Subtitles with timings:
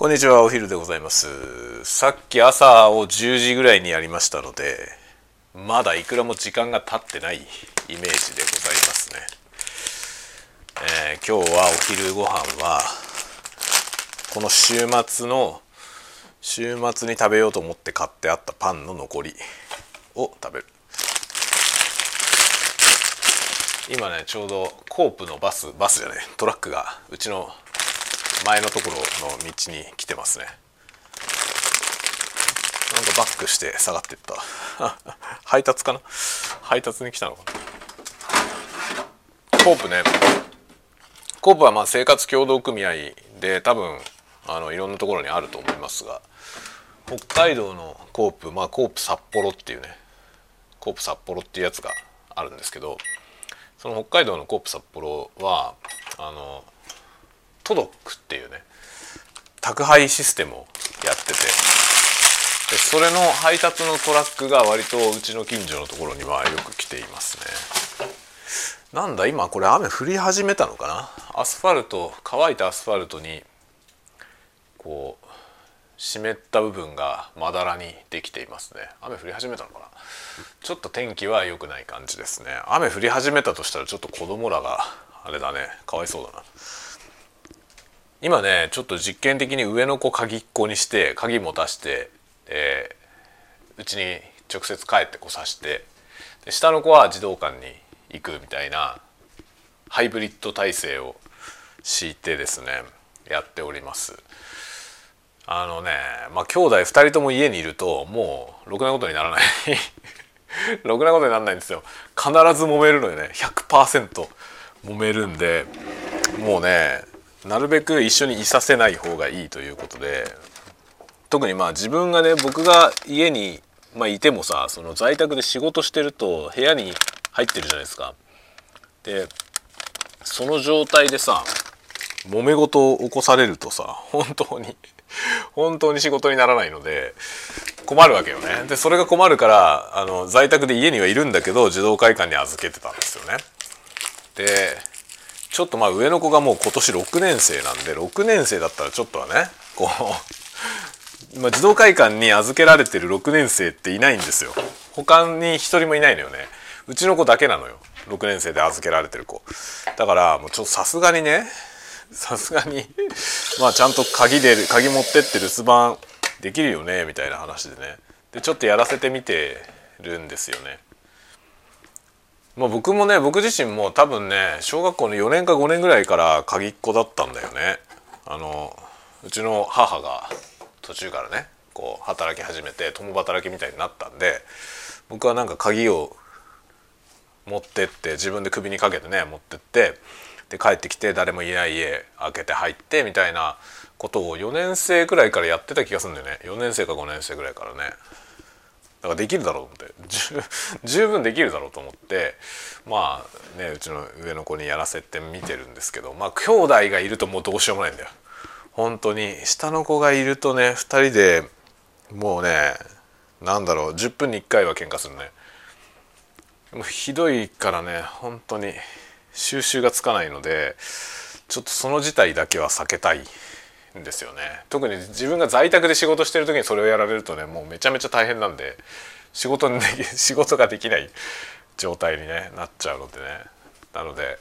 [0.00, 1.84] こんにちはお昼でございます。
[1.84, 4.78] さっき朝を10時ぐらいにやりましたので
[5.54, 9.20] まだいくらも時間が経ってないイメージでございますね、
[11.12, 12.30] えー、今日はお昼ご飯
[12.64, 12.80] は
[14.32, 15.60] この週末の
[16.40, 19.34] 週末に食べようと思って買ってあったパンの残り
[20.14, 20.66] を食べる。
[23.90, 27.50] 今ねちょうどコープのバスバスじゃないトラックがうちの
[28.44, 29.02] 前のところの
[29.38, 30.46] 道に来てますね。
[32.94, 34.34] なんかバックして下がってった。
[35.44, 36.00] 配達かな？
[36.62, 37.42] 配達に来たのか
[39.52, 39.64] な？
[39.64, 40.02] コープね。
[41.40, 42.92] コープはまあ生活協同組合
[43.40, 44.00] で多分
[44.46, 46.20] あのいろんなところにあると思いますが
[47.06, 49.96] 北海道のコープまあコープ札幌っていうね。
[50.80, 51.90] コープ札幌っていうやつが
[52.34, 52.96] あるんですけど
[53.78, 55.74] その北海道のコープ札幌は
[56.16, 56.64] あの
[57.70, 58.64] トドックっていうね。
[59.60, 60.66] 宅配システムを
[61.04, 61.32] やってて。
[61.32, 67.44] でそれの配達のトラックが割とうちの近所のところにはよく来ていますね。
[68.92, 71.40] なんだ今これ雨降り始めたのかな？
[71.40, 73.44] アスファルト乾いたアスファルトに
[74.76, 75.26] こう
[75.96, 78.80] 湿った部分がまだらにできていますね。
[79.00, 79.84] 雨降り始めたのかな？
[80.60, 82.48] ちょっと天気は良くない感じですね。
[82.66, 84.80] 雨降り始めたとしたらちょっと子供らが
[85.22, 85.68] あれだね。
[85.86, 86.42] かわいそうだな。
[88.22, 92.10] 今ねちょっと実験的に上の子鍵っ子にして鍵持たして
[93.78, 94.20] うちに
[94.52, 95.84] 直接帰ってこさして
[96.44, 97.72] で下の子は児童館に
[98.10, 99.00] 行くみたいな
[99.88, 101.16] ハイブリッド体制を
[101.82, 102.82] 敷いてですね
[103.28, 104.22] やっております。
[105.46, 105.90] あのね
[106.34, 109.42] まあ兄弟2人とも家にいるともうろくなことにならない。
[110.84, 111.82] ろくなことにならないんですよ。
[112.16, 113.30] 必ず揉めるのよね。
[113.32, 114.28] 100%
[114.84, 115.64] 揉めるんで
[116.38, 117.09] もうね
[117.44, 120.24] なるべく一緒にいさせない方がいいということで
[121.30, 123.60] 特にまあ自分がね僕が家に、
[123.96, 126.92] まあ、いてもさその在宅で仕事してると部屋に
[127.32, 128.14] 入ってるじゃないですか。
[129.04, 129.26] で
[130.22, 131.42] その状態でさ
[132.28, 134.76] 揉め事を起こされるとさ本当に
[135.52, 137.14] 本当に仕事にならないので
[137.86, 138.64] 困るわけよね。
[138.68, 143.38] でそれが困るからあの在宅で家にはいるんだけど児童会館に預けてたんですよね。
[144.36, 144.76] で
[145.50, 149.90] ちょっとまあ上の子がもう今年6年生なんで6年生だったらちょっとはねこ
[151.34, 154.54] う、 まあ、児童会館に預けられてる6年生っていないんですよ。
[154.92, 156.48] 他に1人もいないのよね。
[156.86, 157.78] うちの子だけなのよ。
[158.08, 159.42] 6年生で預けられてる子。
[159.96, 161.46] だからもうちょっとさすがにね
[162.12, 162.88] さすがに
[163.58, 165.98] まあちゃんと鍵で鍵持ってって留守番
[166.40, 167.96] できるよねみたいな話でね。
[168.32, 169.62] でちょっとやらせてみて
[170.00, 170.78] るんですよね。
[172.60, 177.78] まあ、僕もね僕自身も多分ね小学校の4年か5年ぐらいから鍵っ子だったんだよね。
[178.26, 178.78] あの
[179.24, 180.28] うちの母が
[180.82, 184.42] 途中からねこう働き始めて共働きみたいになったんで
[185.08, 186.14] 僕はなんか鍵を
[187.46, 189.94] 持ってって自分で首にかけてね持ってって
[190.50, 193.56] で帰ってきて誰もいない家開けて入ってみたいな
[193.96, 197.94] ことを4年生くらいからやってた気がするんだよね4年生か5年生ぐらいからね
[199.02, 200.44] だからできるだろうと思って
[200.84, 202.34] 十分できるだろうと思って
[202.86, 203.24] ま
[203.56, 208.08] あねうちの上の子にやらせて見てるんですけどまあ兄弟がいるともうどうしようもないんだよ。
[208.72, 211.44] 本当に下の子がいるとね2人で
[212.12, 212.74] もうね
[213.40, 215.30] なんだろう10分に1回は喧嘩するね。
[216.72, 218.74] もうひどいからね本当に
[219.32, 220.76] 収集がつかないので
[221.48, 223.20] ちょっとその事態だけは避けたい
[223.98, 228.76] んですよね特に自分が在宅で仕事してる時にそれをやられるとねもうめちゃめちゃ大変なんで
[229.32, 231.10] 仕事に 仕事ができない
[231.76, 233.44] 状態に、ね、なっちゃうのでね
[233.92, 234.38] なので、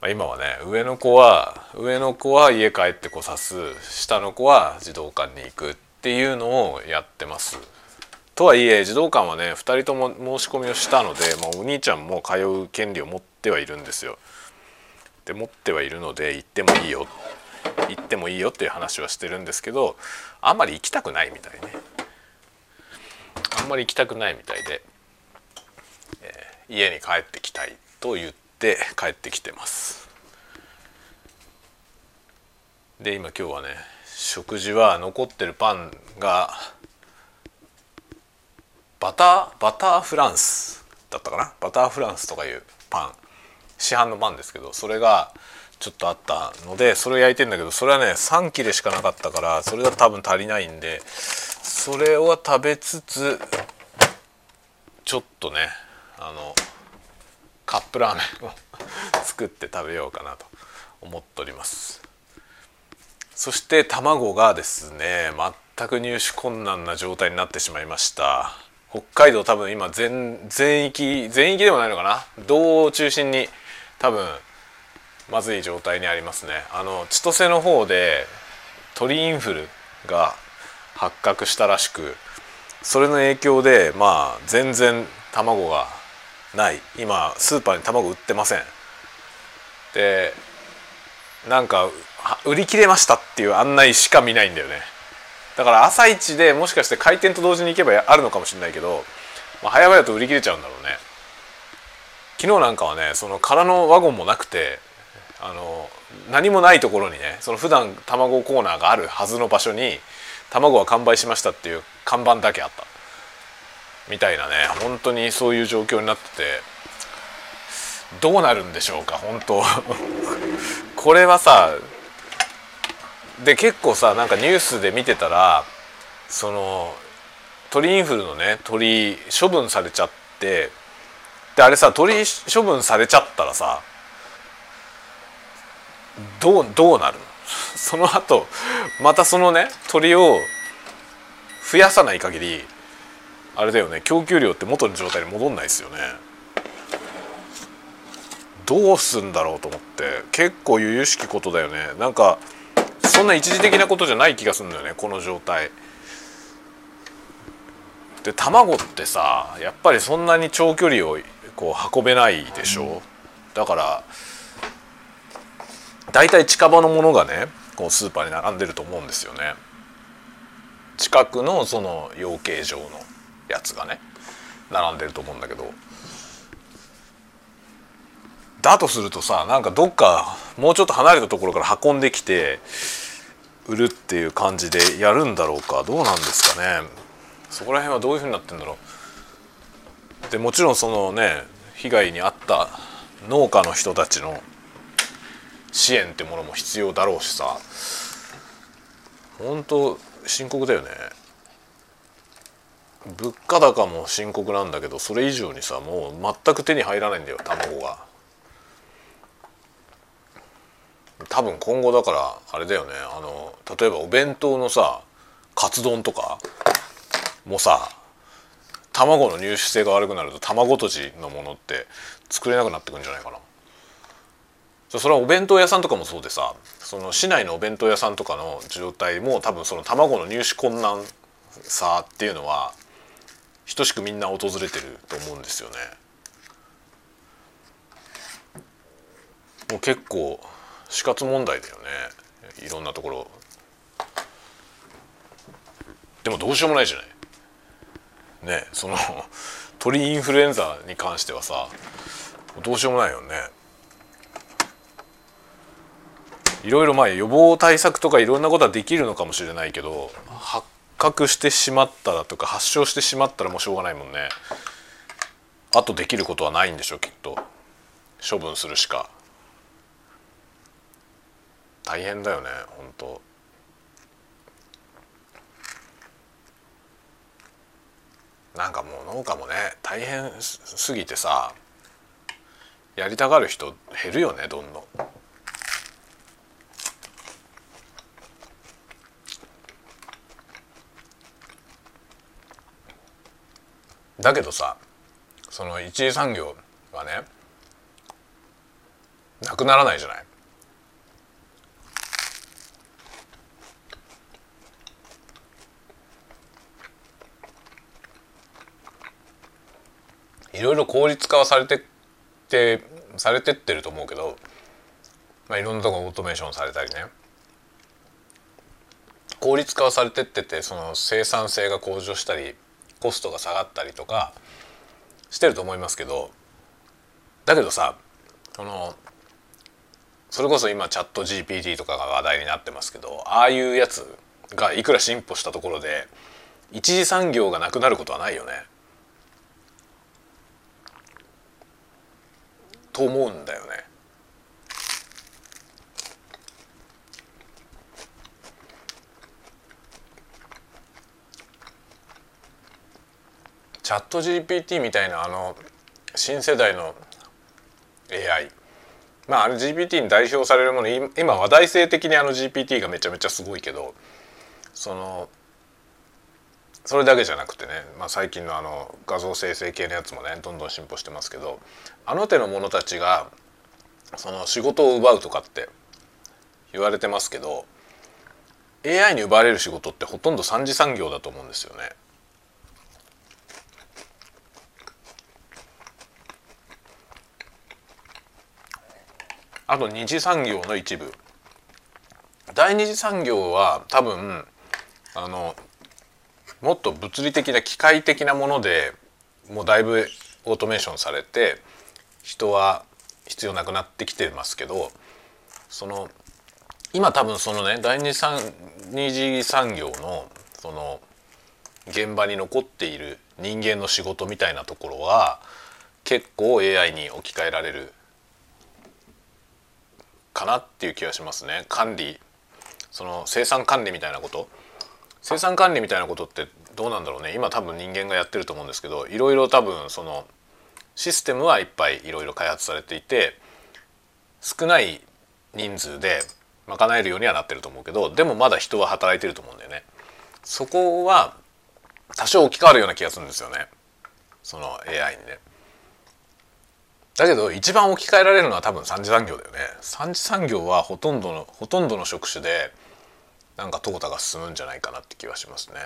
[0.00, 7.58] まあ、今はね上の子は上の子は家帰ってこさす下の子は児童館に行くっていうのをやってます。
[8.34, 14.16] とはいえ児童館はね2人とも申し込みをしたので、まあ、お兄ちゃんも通う権利を持ってはいるんですよ。
[15.24, 17.06] で持ってはいるので行ってもいいよ
[17.88, 19.96] 行ってもいいよっていう話はしてるんですけど
[20.40, 21.58] あんまり行きたくないみたいね
[23.58, 24.82] あんまり行きたくないみたいで、
[26.22, 30.08] えー、家に帰ってきたいと言って帰ってきてます。
[33.00, 33.68] で今今日はね
[34.06, 36.50] 食事は残ってるパンが
[38.98, 41.52] バターバターフランスだったかな？
[41.60, 43.12] バターフランスとかいうパン
[43.78, 45.32] 市販のパンですけどそれが
[45.78, 53.40] ちょっとあったのでそれを焼いてんだけどそれはね3切れしかなかったからそれだと多分足りないんでそれを食べつつ
[55.04, 55.68] ちょっとね
[56.18, 56.54] あの
[57.64, 58.52] カップラーメンを
[59.24, 60.46] 作って食べようかなと
[61.00, 62.02] 思っております。
[63.34, 65.30] そして卵がですね
[65.76, 68.52] 全く入手困難な状態になってしまいました。
[68.90, 72.26] 北海道多分今全全域全域でもないのかな？
[72.46, 73.48] 道を中心に
[73.98, 74.26] 多分
[75.30, 76.52] まずい状態にありますね。
[76.72, 78.26] あの千歳の方で
[78.94, 79.68] 鳥インフル
[80.06, 80.34] が
[80.94, 82.16] 発覚したらしく
[82.82, 85.86] それの影響でまあ全然卵が
[86.54, 86.80] ない。
[86.98, 88.62] 今スーパーに卵売ってません。
[89.94, 90.32] で
[91.48, 91.88] なんか
[92.44, 94.80] 売り切れましたっていう案内しか見ないんだよね。
[95.56, 99.04] だから朝一でもしかして開店と同時に行けばあるのかもしれないけど、
[99.62, 100.96] まあ、早々と売り切れちゃうんだろうね。
[102.38, 104.78] 昨日なんかはねその空のワゴンもなくて
[105.40, 105.88] あの
[106.30, 109.98] 何もないところにねその普段卵コーナーがあるはずの場所に
[110.50, 112.84] 卵は完売しましたっていう看板だけあった。
[114.10, 116.42] みたいなね本当にそういう状況になってて
[118.20, 119.62] どうなるんでしょうか本当。
[120.96, 121.74] これはさ
[123.44, 125.64] で結構さなんかニュースで見てたら
[126.28, 126.94] その
[127.70, 130.10] 鳥インフルのね鳥処分されちゃっ
[130.40, 130.70] て
[131.54, 132.14] であれさ鳥
[132.52, 133.80] 処分されちゃったらさ
[136.40, 137.24] どうどうなるの？
[137.76, 138.46] その後
[139.00, 140.38] またそのね鳥を
[141.70, 142.64] 増やさない限り
[143.56, 145.98] あれだよね供給量って元の状態に戻んないですよね。
[148.66, 151.92] どうすんだろうと思って結構由々しきことだよね。
[151.98, 152.38] なんか
[153.02, 155.70] そんな一時的なことじゃない気がするんだよねこの状態。
[158.24, 161.18] で卵ってさやっぱりそんなに長距離を
[161.56, 163.00] こう運べないでしょ、
[163.54, 164.04] だから
[166.12, 167.46] 大体近場のものがね
[167.76, 169.54] こうスーパーに並んでると思うんですよね。
[170.96, 172.84] 近くのその養鶏場の
[173.48, 174.00] やつがね
[174.70, 175.70] 並んでると思うんだけど。
[178.60, 182.58] だとするとさなんかどっかもうちょっと離れたところから運んできて
[183.68, 185.84] 売るっていう感じでやるんだろうか。
[185.84, 186.88] どうなんですかね。
[187.50, 188.76] そこら辺はどういうふうになってんだろ
[190.28, 190.32] う。
[190.32, 191.44] でもちろんそのね
[191.76, 192.68] 被害に遭った
[193.28, 194.42] 農家の人たちの
[195.72, 197.58] 支援ってものも必要だろうしさ。
[199.38, 200.88] 本当深刻だよね。
[203.18, 207.98] 物価高も深刻なんだけどそれ以上にさもう全く手に入らないんだよ卵が。
[211.28, 212.92] 多分今後だからあれだよね。
[213.16, 215.02] あの例えばお弁当のさ
[215.54, 216.38] カツ丼とか
[217.46, 217.88] もさ
[218.92, 221.86] 卵の入手性が悪くなると卵とじのものって
[222.28, 223.38] 作れなくなってくんじゃないかな。
[224.88, 231.04] それはお弁当屋さんとかもそうでさその市内のお弁当屋さんとかの状態も多分その卵の入手困難
[231.50, 232.72] さっていうのは
[233.76, 235.76] 等しくみんな訪れてると思うんですよね。
[239.70, 240.40] もう結構
[240.88, 242.66] 死活問題だよね。
[242.66, 243.30] いろんなところ。
[246.24, 247.02] でもどうしようもないじゃな
[248.56, 248.60] い。
[248.60, 248.96] ねその
[249.78, 251.68] 鳥インフルエンザに関してはさ
[252.62, 253.57] どうしようもないよね。
[256.64, 260.66] いろいろまあ予防対策とかいろんなことはできるのかもしれないけど発
[260.98, 264.28] 覚してしまったらとか発症してしまったらもうしょうがないもんね。
[265.74, 267.36] あとできることはないんでしょうきっと。
[268.28, 269.08] 処分するしか。
[271.84, 273.20] 大変だよね本当。
[278.56, 281.54] なんかもう農家もね大変すぎてさ
[282.96, 284.84] やりたがる人減るよねどんどん。
[294.20, 294.76] だけどさ
[295.48, 296.56] その一次産業
[296.92, 297.22] はね
[299.42, 300.24] なくならないじゃない？
[310.54, 311.80] いろいろ効率化はされてっ
[312.48, 312.82] て
[313.16, 314.36] されてってると思うけど、
[315.48, 317.04] まあ、いろんなとこオートメーションされたりね。
[319.38, 322.56] 効率化はされてっててその生産性が向上したり
[323.00, 324.32] コストが下がったりとか
[325.30, 326.30] してると思いますけど
[327.44, 327.96] だけどさ
[328.54, 328.94] その
[330.30, 334.06] それこそ今チャット GPT とかが話題になってますけどああいうやつ
[334.54, 336.08] がいくら進歩したところで
[336.72, 338.52] 一次産業がなくなることはないよね。
[342.92, 343.87] と思うんだよね。
[353.88, 355.56] チャット GPT みたいなあの
[356.14, 356.94] 新世代の
[358.12, 358.50] AI
[359.26, 363.94] まああの GPT に代表されるもの今話題性的にあの GPT がめちゃめちゃすごいけど
[364.74, 365.30] その
[366.84, 371.58] それだけじゃなくてね、まあ、最近のあの画像生成系のやつもねどんどん進歩してますけど
[372.04, 373.30] あの手の者たちが
[374.18, 375.70] その仕事を奪うとかって
[376.74, 377.64] 言われてますけど
[378.84, 381.88] AI に奪われる仕事ってほとんど三次産業だと思うんですよね。
[389.68, 391.12] あと二次産業の一部。
[392.54, 394.46] 第二次産業は多分
[395.14, 395.54] あの
[396.62, 398.94] もっと物理的な機械的なもので
[399.50, 400.08] もうだいぶ
[400.46, 401.60] オートメーションされて
[402.22, 402.82] 人は
[403.26, 404.90] 必要なくなってきてますけど
[405.68, 406.08] その
[406.94, 408.40] 今多分そのね第二三
[408.90, 411.00] 二次産業のその
[411.88, 415.40] 現場に残っている人間の仕事みたいなところは
[416.04, 417.92] 結構 AI に置き換えられる
[420.32, 421.64] かなっていう気がしますね。
[421.68, 422.20] 管理。
[422.90, 424.48] その生産管理みたいなこと。
[425.22, 427.34] 生産管理みたいなことってどうなんだろうね。
[427.34, 430.26] 今多分人間がやってると思うんですけどいろいろ多分その
[430.94, 433.36] システムはいっぱいいろいろ開発されていて
[434.40, 435.00] 少ない
[435.54, 436.20] 人数で
[436.66, 439.84] 賄えるようにはなってると思うけどでもまだ人は働いてると思うんだよね。
[440.44, 441.36] そこは
[442.16, 443.66] 多少置き換わるような気がするんですよね。
[444.42, 445.38] その AI にね。
[447.18, 452.72] だけど一番置き換えられるのは多分三次産業だよね三次産業はほとんどのほとんどの職種で
[453.56, 455.80] なんか淘汰が進むんじゃないかなって気はしますね。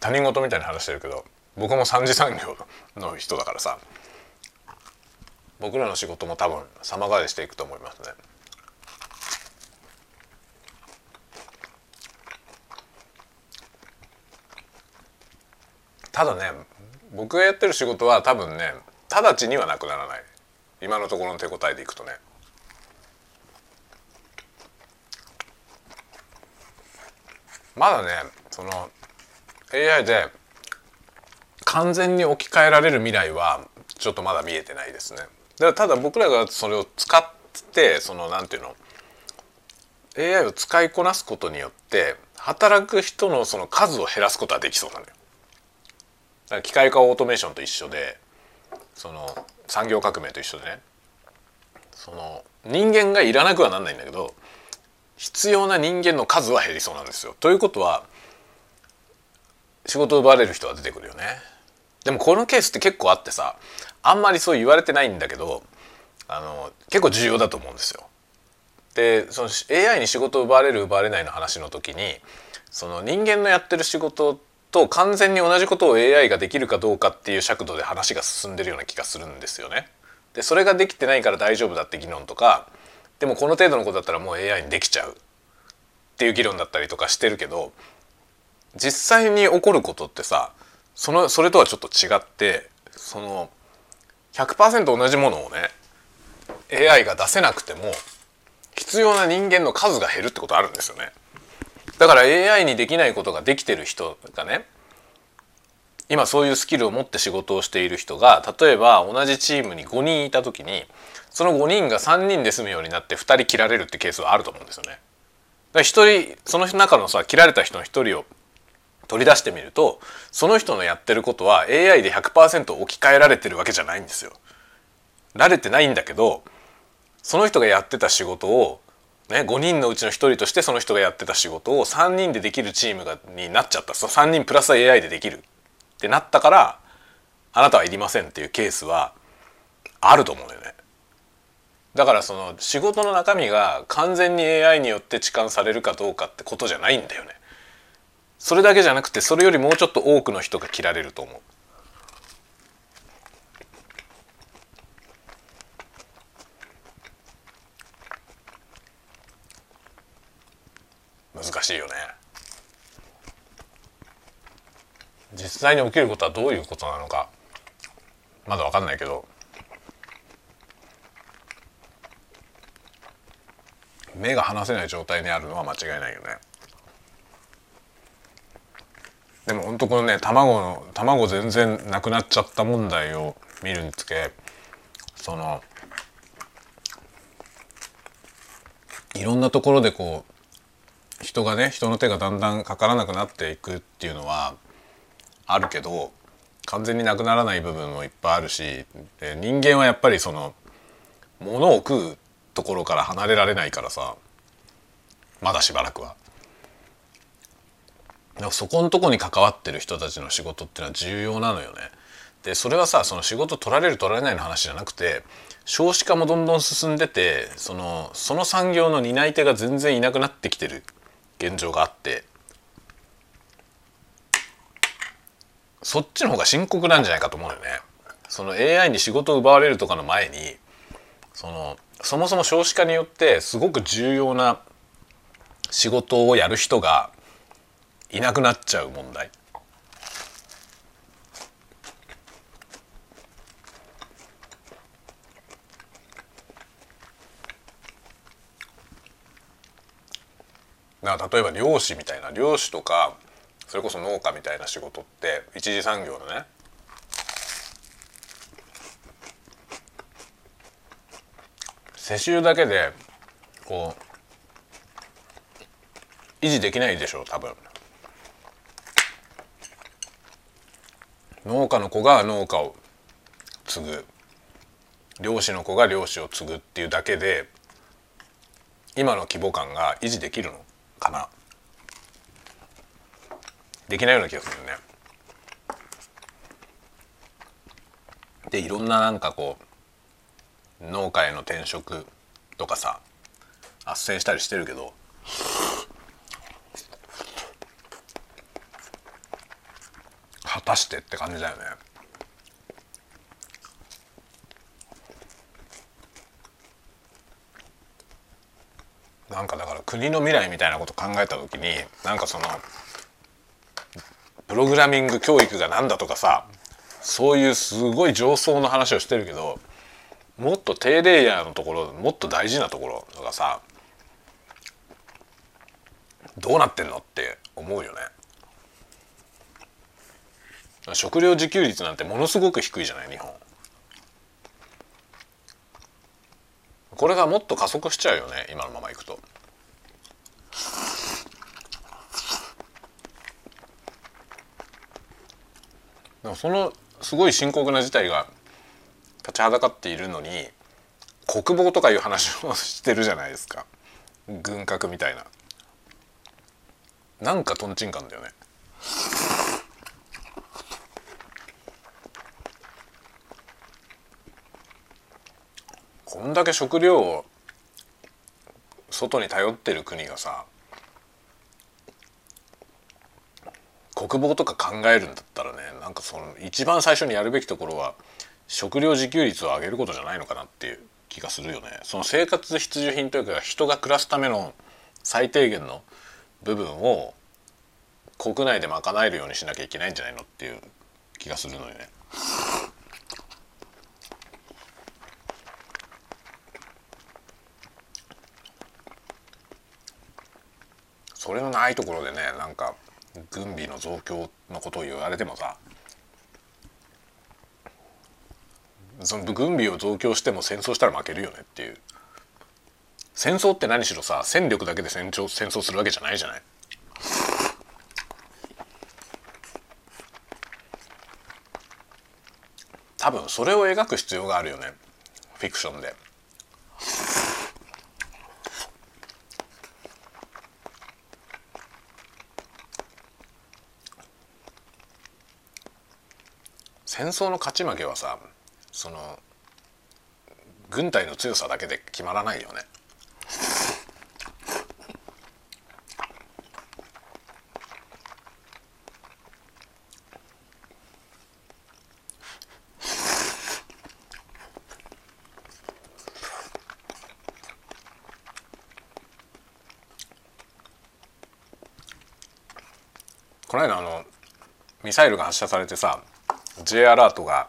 [0.00, 1.26] 他人事みたいに話してるけど
[1.58, 2.56] 僕も三次産業
[2.96, 3.78] の人だからさ
[5.60, 8.35] 僕らの仕事も多分様変わりしていくと思いますね。
[16.16, 16.50] ただね
[17.14, 18.72] 僕がやってる仕事は多分ね
[19.10, 20.22] 直ちにはなくならない
[20.80, 22.12] 今のところの手応えでいくとね
[27.76, 28.08] まだね
[28.50, 28.70] その
[29.74, 30.28] AI で
[31.66, 35.20] 完全に置き換えられる未来はちょっとまだ見えてないですね。
[35.58, 37.24] だただ僕らがそれを使っ
[37.72, 38.74] てそのなんていうの
[40.16, 45.12] AI を使いこなすことによって働く人のその数を減らすことはできそうなのよ。
[46.62, 48.18] 機械化オートメーションと一緒で
[48.94, 50.78] その産業革命と一緒でね
[51.92, 54.34] その人間がいらなくはなんないんだけど
[55.16, 57.34] 必要な人間の数は減りそうなんですよ。
[57.40, 58.04] ということは
[59.86, 61.24] 仕事奪われる人は出てくるよね。
[62.04, 63.56] でもこのケースって結構あってさ
[64.02, 65.62] あんまりそう言われてないんだけど
[66.28, 68.06] あの結構重要だと思うんですよ。
[68.94, 72.16] でその AI に仕事を奪われる奪われないの話の時に
[72.70, 74.38] その人間のやってる仕事
[74.76, 79.88] と完全に同じことを AI ができるかどうかっていう尺度で話が進んでるような気がするんですよね。
[80.34, 82.68] でそれができてないから大丈夫だって議論とか
[83.18, 85.14] でもこの程度のことだったらもう AI にできちゃうっ
[86.18, 87.72] ていう議論だったりとかしてるけど
[88.74, 90.52] 実際に起こることってさ
[90.94, 93.48] そのそれとはちょっと違ってその
[94.34, 95.70] 100%同じものをね
[96.90, 97.80] AI が出せなくても
[98.76, 101.12] 必要な人間の数が減るってことあるんですよね。
[101.98, 104.66] だから AI にできないことができてる人がね
[106.08, 110.84] 今そういうスキルを持って仕事をしている人が例えば同じチームに5人いた時に
[111.30, 114.98] その5人が3人で済むようになって2人切られるってケースはあると思うんですよね。
[115.72, 115.84] だ1
[116.34, 118.24] 人その中のさ切られた人の1人を
[119.08, 120.00] 取り出してみると
[120.30, 124.32] その人のやってることは AI で100%置き換えられてるわけじゃないんですよ。
[125.34, 126.42] られてないんだけど
[127.22, 128.80] その人がやってた仕事を
[129.28, 135.40] ね、5人のうちの1人としてその人がやってた仕事を3人でできるチームがになっちゃったその3人プラス AI でできるっ
[135.98, 136.78] てなったから
[137.52, 139.14] あなたはいりませんっていうケースは
[140.00, 140.74] あると思うんだよね。
[141.94, 147.30] だからその仕事の中身が完全に AI によって置換されるかどうかってことじゃないんだよね。
[148.38, 151.40] それだけじゃなくてそれよりもうちょっと多くの人が切られると思う。
[161.36, 161.92] 難しいよね。
[165.34, 167.28] 実際に起きることはどういうことなのか。
[168.46, 169.26] まだ分かんないけど。
[174.14, 176.38] 目が離せない状態にあるのは間違いないよね。
[179.46, 184.32] でも本当このね卵の卵全然なくなっちゃった問題を見るにつけ
[185.14, 185.62] その
[189.14, 190.35] いろんなところでこう
[191.20, 194.54] 人がね人の手がだんだんかからなくなっていくっていうのは
[195.46, 196.12] あるけど
[196.66, 198.84] 完全になくならない部分もいっぱいあるし
[199.40, 200.54] 人間はやっぱりその
[201.40, 202.18] 物を食う
[202.54, 204.16] ところから離れられないからさ
[205.40, 206.16] まだしばらくは。
[208.50, 211.76] そこのとこに関わってる人たちの仕事ってのは重要なのよね。
[212.42, 215.24] でそれはさその仕事取られる取られないの話じゃなくて
[215.64, 220.84] 少子化もどんどん進んでてそのその産業の担い手が全然いなくなってきてる
[221.38, 222.24] 現状があって
[225.82, 227.62] そっちの方が深刻なんじゃないかと思うよね。
[228.28, 230.56] その AI に仕事を奪われるとかの前に
[231.32, 234.58] そのそもそも少子化によってすごく重要な
[235.70, 237.10] 仕事をやる人が
[238.10, 239.30] いなくなっちゃう問題。
[251.02, 253.16] な例えば漁師みたいな漁師とか
[253.66, 256.44] それこそ農家みたいな仕事って一次産業のね
[261.96, 262.92] 世襲だけで
[263.64, 264.06] こう
[266.40, 267.52] 維持できないでしょう多分。
[271.44, 272.76] 農家の子が農家を
[273.64, 274.04] 継ぐ。
[275.20, 277.48] 漁師の子が漁師を継ぐっていうだけで
[278.96, 280.65] 今の規模感が維持できるの。
[280.98, 281.28] かな
[283.88, 284.76] できないような気がするね。
[288.50, 289.58] でいろんななんかこ
[290.80, 292.06] う農家への転職
[292.56, 293.00] とかさ
[293.84, 294.94] 斡旋したりしてるけど
[300.44, 301.64] 果たしてって感じだよね。
[309.28, 311.68] なんかだ国の未来みたいなこと考えた時に
[312.04, 312.44] なんかその
[314.48, 316.46] プログラミング教育がなんだとかさ
[317.00, 319.60] そういうすごい上層の話をしてるけど
[320.36, 323.60] もっと低レイヤーのところもっと大事なところがさ
[326.36, 327.98] どうなってんのって思うよね。
[330.92, 333.32] 食料自給率なんてものすごく低いじゃない日本。
[336.90, 339.18] これがもっと加速しちゃうよね今のままいくと。
[346.22, 348.26] でもそのすごい深刻な事態が
[349.18, 350.48] 立ちはだかっているのに
[351.26, 353.66] 国防とかいう話をしてるじゃないですか。
[354.42, 355.24] 軍拡みたいな。
[357.20, 358.30] なんかとんちんかんだよね。
[366.04, 367.24] こんだけ食料を
[368.96, 370.46] 外に頼ってる国がさ
[373.94, 377.94] 国防とか考えるんだったらねなんかその一番最初にやるべきところは
[378.48, 380.78] 食料自給率を上げることじゃないのかなっていう
[381.08, 381.80] 気がするよね。
[381.82, 384.52] その生活必需品というか人が暮らすための
[385.02, 385.82] 最低限の
[386.42, 387.14] 部分を
[388.18, 390.60] 国内で賄えるようにしなきゃいけないんじゃないのっていう
[391.18, 391.88] 気がするのよね。
[401.26, 402.76] それのないところでねなんか
[403.32, 405.56] 軍備の増強のことを言われてもさ
[409.00, 411.78] その軍備を増強しても戦争したら負けるよねっていう
[413.12, 416.42] 戦争って何しろさ戦力だけで戦争戦争するわけじゃないじゃない。
[422.98, 424.72] 多分それを描く必要があるよね
[425.34, 426.05] フィクションで。
[436.96, 438.18] 戦争の勝ち負けはさ
[438.72, 439.18] その
[440.70, 442.62] 軍隊の強さだけで決まらないよね。
[463.46, 464.02] この間あの
[464.82, 466.00] ミサイルが発射されてさ
[466.66, 467.48] J アラートが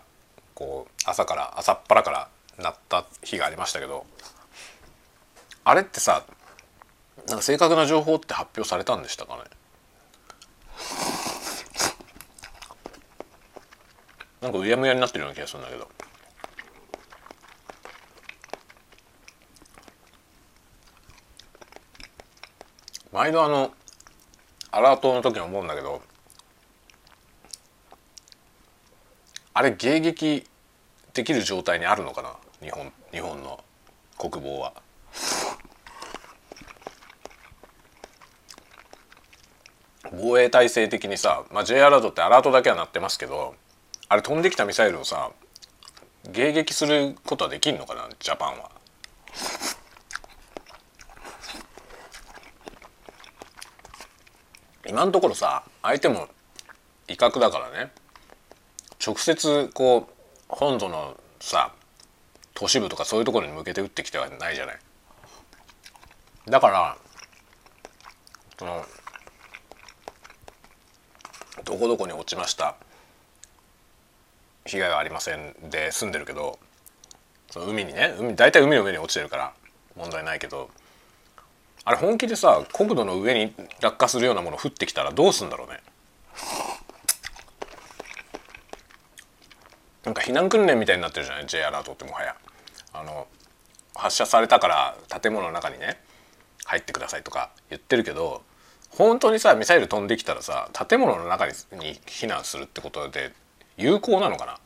[0.53, 4.05] こう朝から朝っぱらから鳴った日がありましたけど
[5.63, 6.23] あれってさ
[7.27, 9.41] なんか正確な情報って発表されたんでしたかね？
[14.39, 15.89] なんかうやむやになってるような気がするんだけど。
[23.11, 23.73] 毎度あの
[24.69, 26.03] アラートの時に思うんだけど
[29.57, 30.45] あれ迎撃
[31.15, 32.35] できる状態にあるのかな？
[32.61, 33.59] 日本日本の
[34.15, 34.71] 国防は。
[40.15, 43.55] 防衛体制的にさ、まあ、J アラートってアラートだけは鳴ってますけど
[44.07, 45.31] あれ飛んできたミサイルをさ
[46.25, 48.07] 迎撃することはできんのかな？
[48.19, 48.69] ジャパンは。
[54.87, 56.27] 今のところさ相手も
[57.07, 57.91] 威嚇だからね
[59.07, 60.13] 直接こう
[60.49, 61.71] 本土のさ
[62.53, 64.79] 都市部とかそういうところに向けて撃ってきてはないじゃない。
[66.49, 66.97] だから
[68.59, 68.85] その
[71.63, 72.75] どこどこに落ちました。
[74.65, 76.59] 被害はありませんで済んでるけど
[77.49, 79.53] その海にね海大体海の上に落ちてるから
[79.95, 80.69] 問題ないけど
[81.85, 85.79] あれ本気でさ国土の上に落下するようなもの降ってきたらどうすんだろうね。
[90.07, 92.37] なんか避難訓練みたいになってるじゃない？J アラートってもはや。
[92.93, 93.27] あの
[93.93, 95.99] 発射されたから建物の中にね
[96.63, 98.41] 入ってくださいとか言ってるけど
[98.89, 101.51] 本当にさミサイル飛んできたらさ建物の中に
[102.05, 103.33] 避難するってことで
[103.75, 104.59] 有効なのかな？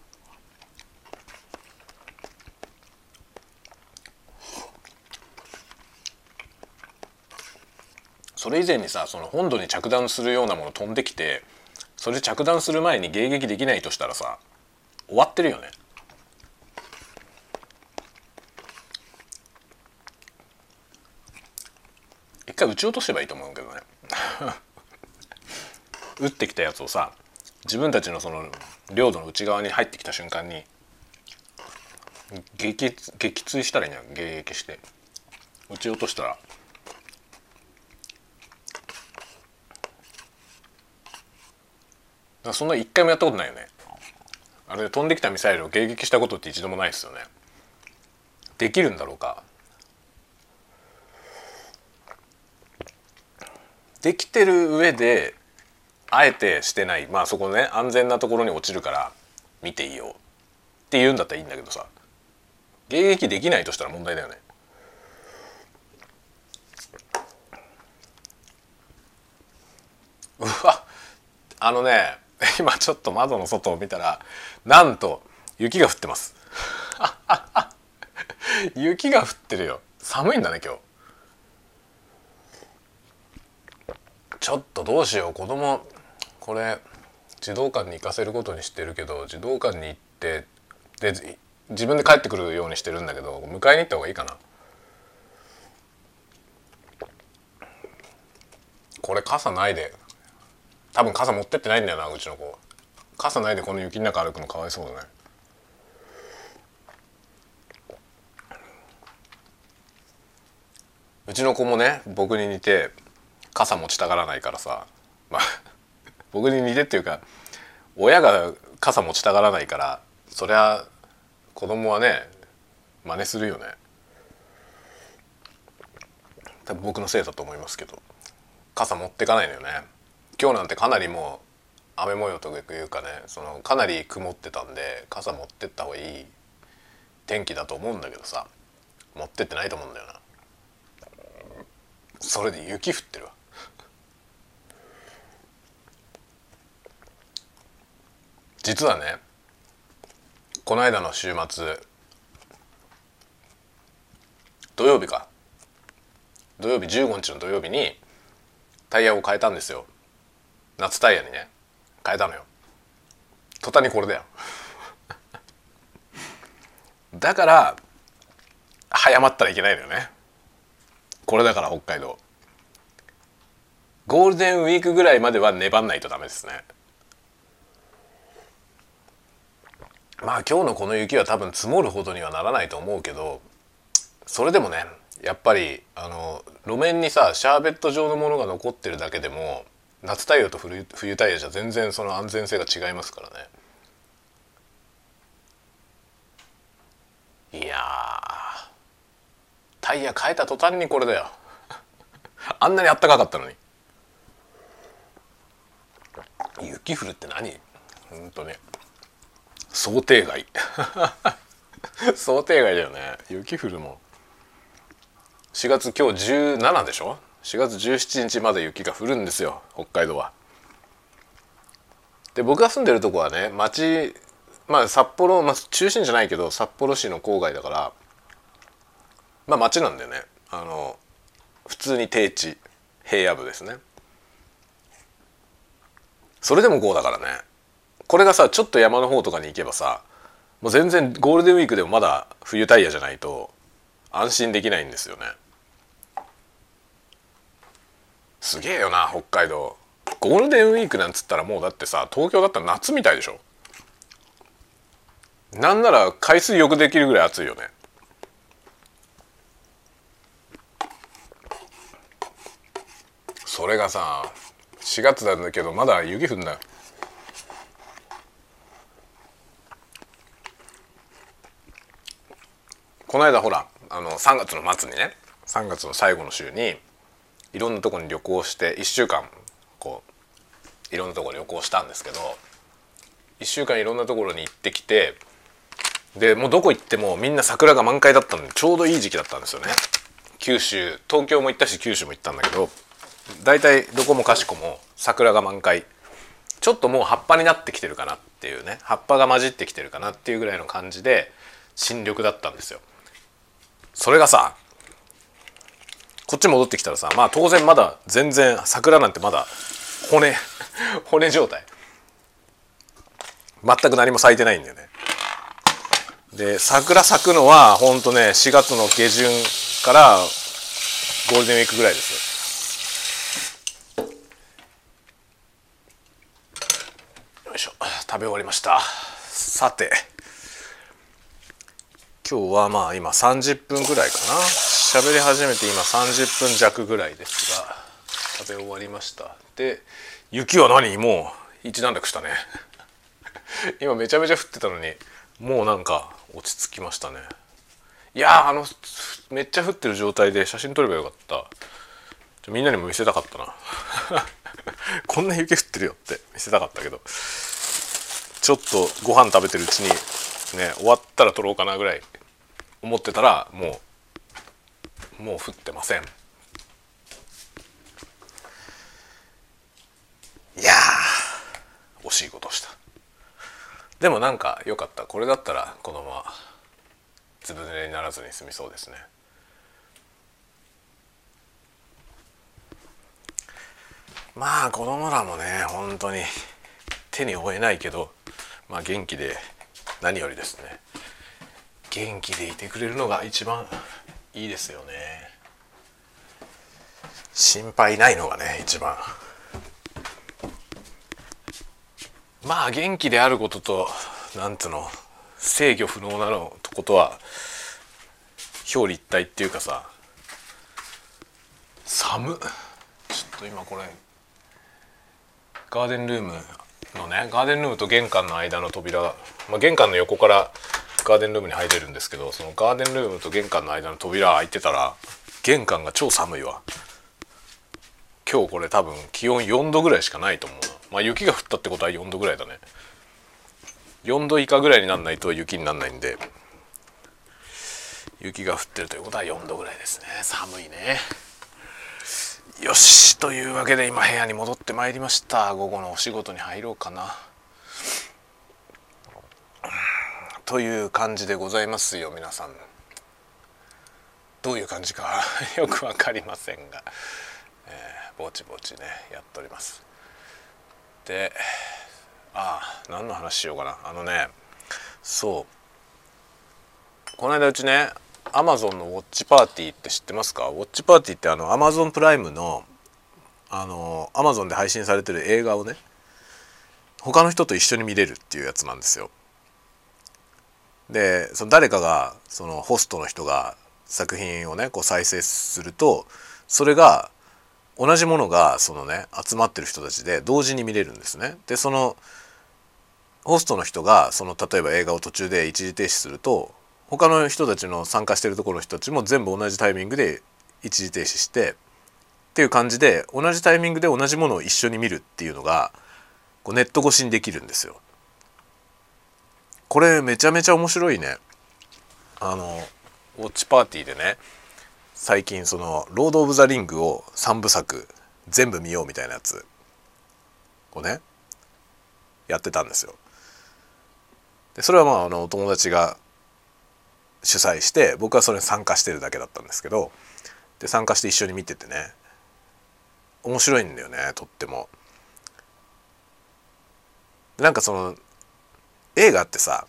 [8.36, 11.42] それ以前にさその本土に着弾するようなもの飛んできて
[11.98, 14.38] それ着弾する前に迎撃できないとしたらさ
[15.12, 15.70] 終わってるよね。
[22.48, 23.82] 一回撃ち落とせばいいと思うけどね。
[26.22, 27.12] 撃ってきたやつをさ
[27.66, 28.50] 自分たちのその
[28.94, 30.64] 領土の内側に入ってきた瞬間に
[32.56, 34.80] 撃撃墜したらいいんじゃん迎撃して。
[35.70, 36.38] 撃ち落としたら。
[42.54, 43.68] そんな一回もやったことないよね。
[44.72, 47.20] あれ飛んできたミサイルを迎撃したことって一度もないですよね。
[48.58, 49.44] できるんだろうか。
[54.02, 55.36] できてる上で
[56.10, 57.08] あえてしてない。
[57.08, 59.12] まあそこね安全なところに落ちるから
[59.62, 60.16] 見ていいよ
[60.86, 61.86] って言うんだったらいいんだけどさ。
[62.88, 64.38] 迎撃できないとしたら問題だよね。
[70.40, 70.86] うわ
[71.60, 72.18] あのね
[72.60, 74.20] 今ちょっと窓の外を見たら
[74.66, 75.22] なんと
[75.58, 76.36] 雪が降ってます。
[78.76, 79.82] 雪が降ってるよ。
[80.00, 80.80] 寒いんだね今日。
[84.40, 85.34] ちょっとどうしよう。
[85.34, 85.86] 子供
[86.40, 86.80] これ
[87.40, 90.46] 児童館に行かせることにしてるけど児童館に行って
[91.00, 91.38] で
[91.70, 94.38] 自分で帰ってくるようにしてるんだけど迎えに行った方がいいかな。
[99.02, 99.94] これ傘ないで。
[100.94, 102.58] 多分傘持ってってないんだよなうちの子。
[103.18, 104.98] 傘ないでこの雪の中歩くのかわいそうだね。
[111.28, 112.92] うちの子もね僕に似て
[113.54, 114.86] 傘持ちたがらないからさ。
[115.30, 115.42] まあ
[116.34, 117.22] 僕に似てっていうか
[117.96, 120.86] 親が傘持ちたがらないからそりゃ
[121.54, 122.30] 子供はね
[123.04, 123.68] 真似するよね。
[126.66, 128.02] 多分僕のせいだと思いますけど。
[128.74, 129.84] 傘持ってかないのよね。
[130.42, 136.26] 今日なんてかなりもう雨模様というかねそのかなり曇ってたんで傘持ってった方がいい
[137.28, 138.48] 天気だと思うんだけどさ
[139.16, 140.14] 持ってってないと思うんだよな。
[142.20, 143.32] それで雪降ってるわ。
[148.64, 149.18] 実はね
[150.66, 151.80] この間の週末
[154.76, 155.28] 土曜日か。
[156.60, 157.96] 土曜日15日の土曜日に
[158.90, 159.86] タイヤを変えたんですよ。
[160.82, 161.48] 夏タイヤにね
[162.04, 162.44] 変えたのよ。
[163.62, 164.24] 途端にこれだよ。
[167.14, 167.76] だから
[168.90, 170.10] 早まったらいけないのよね。
[171.28, 172.18] これだから北海道。
[174.08, 176.66] ゴールデンウィークぐらいまでは粘んないとダメですね。
[180.24, 183.42] まあ今日のこの雪は多分積もるほどにはならないと思うけど
[184.28, 184.86] それでもね
[185.24, 189.66] やっぱりあの路面にさシャーベット状のものが残ってるだけでも
[190.04, 193.50] 夏タイヤと冬冬タイヤじゃ全然その安全性が違いますからね。
[197.64, 197.78] いや
[199.82, 201.30] タイヤ変えた途端にこれだよ。
[202.60, 203.56] あんなにあったかかったのに。
[206.62, 207.60] 雪降るって何？
[208.10, 208.58] ほんとね。
[209.70, 210.46] 想定外。
[212.16, 213.18] 想定外だよね。
[213.30, 213.98] 雪降るもん。
[215.54, 217.20] 4月今日17でしょ？
[217.44, 220.32] 4月17日まで雪が降るんですよ北海道は。
[222.36, 224.14] で僕が住んでるとこはね町
[224.68, 227.92] まあ札幌、まあ、中心じゃないけど札幌市の郊外だから
[229.48, 230.22] まあ町なんだよね。
[230.50, 230.98] あの
[231.68, 232.58] 普通に低地
[233.04, 233.76] 平野部ですね。
[236.42, 237.26] それでも5だからね。
[238.08, 240.02] これがさちょっと山の方とかに行けばさ
[240.62, 243.52] もう全然ゴールデンウィークでもまだ冬タイヤじゃないと
[244.12, 245.24] 安心できないんですよね。
[248.42, 249.78] すげえよな北海道。
[250.20, 253.40] ゴールデンウィークなんつったらもうだってさ東京だったら夏みたいでしょ。
[255.54, 257.70] なんなら海水浴できるぐらい暑いよね。
[263.46, 264.32] それがさ
[264.80, 266.58] 4月なんだけどまだ雪降んだよ
[273.08, 275.12] この間ほらあの3月の末にね
[275.46, 276.76] 3月の最後の週に
[277.54, 279.24] いろんなとこに旅行して1週間
[279.80, 280.04] こ
[280.92, 282.20] ういろんなところ旅行したんですけど
[283.40, 285.16] 1週間いろんなところに行ってきて
[286.18, 289.68] でもうどこ行ってもみんな桜が満開だったのでちょうどいい時期だったんですよね。
[290.40, 292.70] 九州東京も行ったし九州も行ったんだけど
[293.44, 295.86] 大体どこもかしこも桜が満開。
[296.60, 301.32] ちょっともう葉っぱになってきてるかなっていうね葉っぱが混じってきてるかなっていうぐらいの感じで
[301.76, 302.80] 新緑だったんですよ。
[303.94, 304.56] それがさ
[306.32, 309.46] こっち戻ってきたらさまあ当然まだ全然桜なんてまだ
[310.10, 310.34] 骨
[311.06, 311.66] 骨状態。
[313.64, 314.90] 全く何も咲いてないんだよね。
[316.32, 319.30] で桜咲くのはほんとね4月の下旬
[319.84, 320.18] から
[321.30, 322.14] ゴールデンウィークぐらいです
[323.98, 324.06] よ。
[327.54, 327.74] いしょ。
[328.10, 328.82] 食べ終わりました。
[329.30, 329.92] さて。
[332.28, 334.71] 今日はまあ今30分ぐらいかな。
[334.92, 337.78] 喋り始めて今30分弱ぐらいですが
[338.40, 339.38] 食べ終わりました。
[339.56, 339.82] で
[340.32, 340.98] 雪は何？
[340.98, 341.32] も
[341.64, 342.28] う一段落したね。
[343.80, 344.94] 今めちゃめちゃ降ってたのに
[345.40, 347.22] もうなんか落ち着きましたね。
[348.16, 348.68] いやあの
[349.30, 352.52] めっちゃ降ってる状態で写真撮ればよかった。
[352.52, 353.56] みんなにも見せたかったな。
[355.08, 357.00] こんな雪降ってるよって見せたかったけど。
[358.42, 359.90] ちょっとご飯食べてるうちに
[360.60, 362.02] ね終わったら撮ろうかなぐらい
[362.82, 363.91] 思ってたらもう
[365.22, 366.02] もう降ってません。
[370.60, 370.74] いや
[372.04, 372.70] 惜しいことした。
[374.00, 375.04] でもなんか良かった。
[375.04, 376.26] これだったらこのまま
[377.42, 378.96] ずぶ濡れにならずに済みそうですね。
[384.36, 386.24] まあ子供らもね本当に
[387.12, 388.12] 手に負えないけど
[388.70, 389.36] まあ元気で
[390.02, 390.80] 何よりですね。
[391.92, 393.68] 元気でいてくれるのが一番
[394.34, 394.94] いいですよね。
[397.34, 398.96] 心配ないのがね一番。
[402.46, 403.88] まあ元気であることと
[404.36, 404.88] なんつうの
[405.38, 407.20] 制御不能なのとことは
[408.74, 409.88] 表裏一体っていうかさ
[411.86, 412.38] 寒
[413.10, 413.84] ちょっと今これ
[415.70, 416.34] ガーデンルーム
[416.96, 419.02] のねガーデンルームと玄関の間の扉、
[419.50, 420.52] まあ、玄関の横から
[421.12, 424.96] ガーデンルームに入れるんですけどそのガーデンルームと玄関の間の扉開いてたら
[425.44, 426.62] 玄関が超寒いわ。
[428.32, 432.60] 今日これ多分気温4度ぐらいしかないと思うまあ雪が降ったってことは4度ぐらいだね。
[434.06, 436.18] 4度以下ぐらいになんないと雪になんないんで
[438.22, 440.06] 雪が降ってるということは4度ぐらいですね。
[440.22, 440.98] 寒いね。
[442.64, 445.54] よしというわけで今部屋に戻ってまいりました。
[445.56, 447.18] 午後のお仕事に入ろうかな。
[450.52, 452.50] という感じでございますよ皆さん。
[454.42, 455.24] どういう感じか
[455.56, 456.84] よく分かりませんが、
[457.68, 459.82] えー、ぼちぼちねやっております。
[461.06, 461.32] で
[462.34, 463.78] ああ何の話しようかな。
[463.86, 464.28] あのね
[465.02, 465.48] そ
[467.14, 467.16] う。
[467.16, 467.90] この間うちね
[468.34, 470.50] アマゾンのウォッチパーティーって知ってますか？
[470.50, 472.66] ウォッチパーティーってあのアマゾンプライムの
[473.50, 475.78] あのアマゾンで配信されてる映画をね
[477.00, 479.10] 他の人と一緒に見れるっていうやつなんですよ。
[480.92, 486.06] でその誰かがそのホストの人が作品をねこう再生すると
[486.48, 487.12] それが
[487.78, 491.38] 同じものがそのね集まってる人たちで同時に見れるんですね。
[491.48, 491.96] でその
[493.24, 496.54] ホストの人がその例えば映画を途中で一時停止すると
[496.88, 500.22] 他の人たちの参加してるところの人たちも全部同じタイミングで
[500.64, 501.54] 一時停止してっ
[502.34, 505.72] ていう感じで同じタイミングで同じものを一緒に見るっていうのが
[506.44, 507.80] こうネット越しにできるんですよ。
[509.72, 511.16] これめちゃめちゃ面白いね。
[512.20, 512.60] あの
[513.18, 514.18] ウォッチパーティーでね
[514.96, 517.88] 最近その「ロード・オブ・ザ・リング」を3部作
[518.28, 519.46] 全部見ようみたいなやつ
[520.74, 521.00] をね
[522.28, 522.96] やってたんですよ。
[524.56, 525.96] でそれはまああのお友達が
[527.24, 529.94] 主催して僕はそれに参加してるだけだったんですけど
[530.60, 531.94] で参加して一緒に見ててね
[533.24, 534.68] 面白いんだよねとっても。
[537.38, 537.96] なんかその
[538.96, 539.68] 映画ってさ